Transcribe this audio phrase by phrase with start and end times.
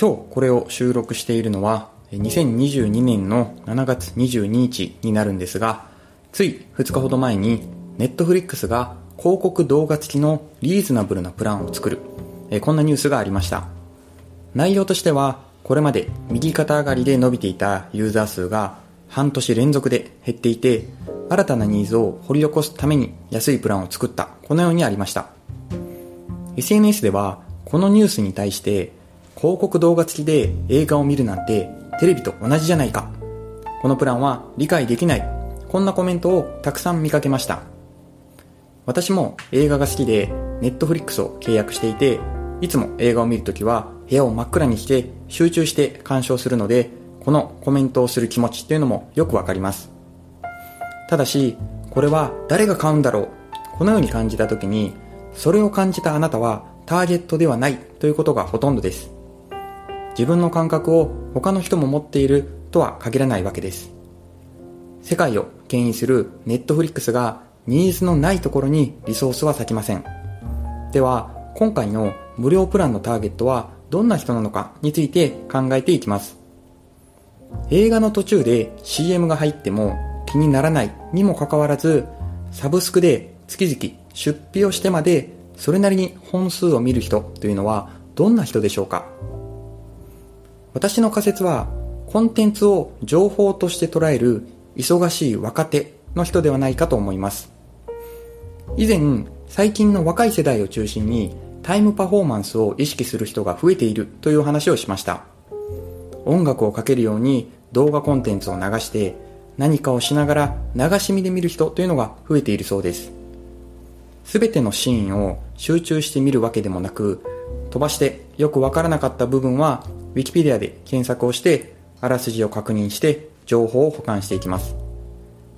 [0.00, 5.86] 今日これを収録しているのは2022年の7月22日になるんですが
[6.30, 7.66] つい2日ほど前に
[7.96, 11.98] ネットフリックスが広告動画付きのリーズナブルなプランを作る
[12.60, 13.66] こんなニュースがありました。
[14.54, 18.78] 内容としてはこれまで右肩上がりで伸びていたユーザー数が
[19.08, 20.86] 半年連続で減っていて
[21.28, 25.30] 新たなニーズを掘り起こすために安いプランを作ったこのようにありました。
[26.56, 28.92] SNS ではこのニュースに対して
[29.40, 31.70] 広告動画付きで映画を見るなんて
[32.00, 33.08] テレビと同じじゃないか。
[33.80, 35.28] このプランは理解できない。
[35.68, 37.62] こんなコメントをたくさん見かけました。
[38.84, 40.26] 私も映画が好きで
[40.60, 42.18] ネットフリックスを契約していて
[42.60, 49.90] いつも映画を見るときは部屋を真っ暗にして集中して鑑賞するのでこのコメントをする気持ちっていうのもよくわかります。
[51.08, 51.56] ただし
[51.90, 53.28] これは誰が買うんだろう
[53.76, 54.94] このように感じた時に
[55.34, 59.17] それを感じたあなたはターゲットではないということがほとんどです。
[60.18, 63.92] 自分の感覚を他の人も持っているとは限らないわけです。
[65.00, 70.04] 世界を牽引するネットフリックスがニーズのないところにリソースは割きません。
[70.90, 76.36] では今回の無料プランのターゲットはどんな人なのかについて考えていきます。
[77.70, 79.96] 映画の途中で CM が入っても
[80.26, 82.06] 気にならないにもかかわらず
[82.50, 89.06] サブスクで月々出費をしてまでそれなりに本数を見る人というのはどんな人でしょうか？
[90.78, 91.66] 私の仮説は
[92.06, 97.50] コンテンツを情報として捉える忙しい若手の人ではないかと思います。
[98.76, 101.34] 以前最近の若い世代を中心に
[101.64, 105.24] タイムパフォーマンスを意識する人が増えているという話をしました。
[106.24, 109.16] 音楽をかけるように動画コンテンツを流して
[109.56, 113.10] 何かをしながら流し見で見る人というのが増えているそうです。
[114.26, 117.20] 全てのシーンを集中して見るわけでもなく
[117.70, 119.82] 飛ばしてよくわからなかった部分は
[120.18, 124.74] Wikipedia で検索をしてあらすじを確認して情報を保管していきます。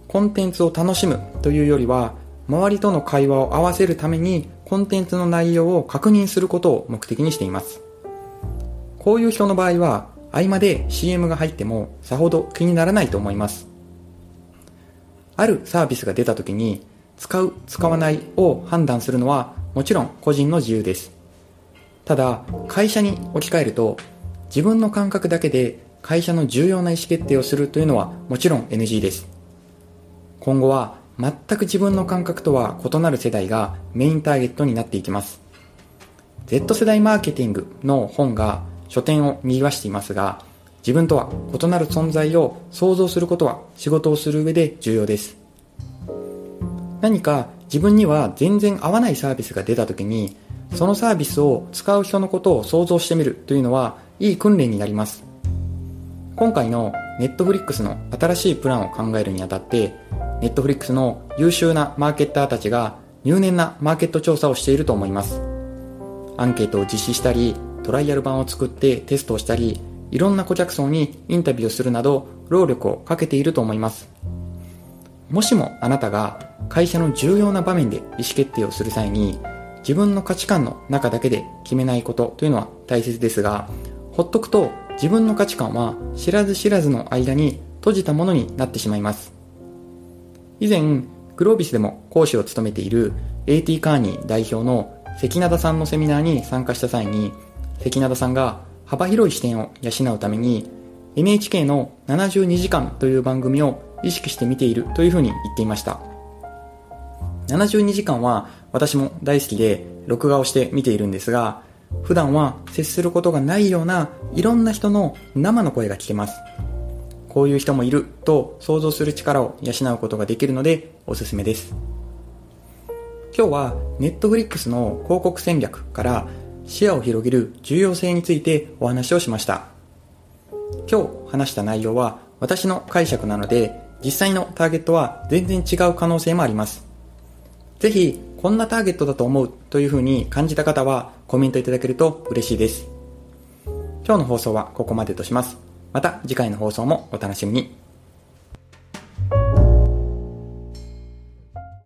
[0.06, 2.14] コンテンツを楽しむというよりは
[2.48, 7.80] 周りとの会話を合わせるためにコンテンツの内容を確認することを目的にしています。
[8.98, 13.66] こういう人の場合は合間で CM が入ってもさほど気にならないと思います。
[15.36, 16.84] あるサービスが出た時に
[17.16, 21.12] 使う使わないを判断するのはもちろん個人の自由です。
[22.04, 23.96] ただ会社に置き換えると
[24.50, 29.28] 自分の感覚だけで会社の重要な意思決定をするというのはもちろん NG です。
[30.40, 35.40] 今後は全く自分の感覚とは異なる世代がメインターゲットになっていきます。
[36.46, 40.42] Z 世代マーケティングの本が書店を賑わしていますが
[40.78, 45.36] 自分とは異なる存在を想像することは仕事をする上で重要です。
[47.00, 50.36] 何か自分には全然合わないサービスが出た時に
[50.74, 55.24] そのサービスを使う人のことを想像してみるというのはいい訓練になります。
[56.36, 59.94] 今回の Netflix の新しいプランを考えるにあたって
[60.42, 65.40] Netflix の優秀なマーケッターたちが入念なマーケット調査をしていると思います。
[66.36, 74.06] アンケートを実施したりトライアル版を作ってテストをしたりいろんな顧客層にインタビューをするなど労力をかけていると思います。
[75.30, 79.38] もしもあなたが会社の重要な場面で意思決定をする際に
[79.78, 83.66] 自分の価値観の中だけで決めないことというのは大切ですが
[84.20, 89.32] ほっとくと自分の価値観は知らず知らずの間に閉じたものになってしまいます。
[90.60, 91.04] 以前
[91.36, 93.14] グロービスでも講師を務めている
[93.46, 97.32] AT カーニー代表の関灘さんのセミナーに参加した際に
[97.82, 100.68] 関灘さんが幅広い視点を養うために
[101.16, 105.98] NHK の72時間という番組を意識して見ているというふうに言っていました。
[107.46, 111.69] 72時間は私も大好きで録画をして見ているんですが
[112.02, 116.34] 普段は接することがないようないろんな人の生の声が聞けます。
[117.28, 121.74] こういう人もいると想像する力を養うことができるのでおすすめです。
[123.36, 126.28] 今日は Netflix の広告戦略から
[126.66, 129.66] 視野を広げる重要性についてお話をしました。
[130.90, 136.86] 今日話した内容は私の解釈なので実際のターゲットは全然違う可能性もあります。
[137.78, 142.88] ぜひこんなターゲットだと思うというふうに感じた方はコメントいただけると嬉しいです。
[144.04, 145.58] 今日の放送はここまでとします。
[145.92, 147.79] また次回の放送もお楽しみに。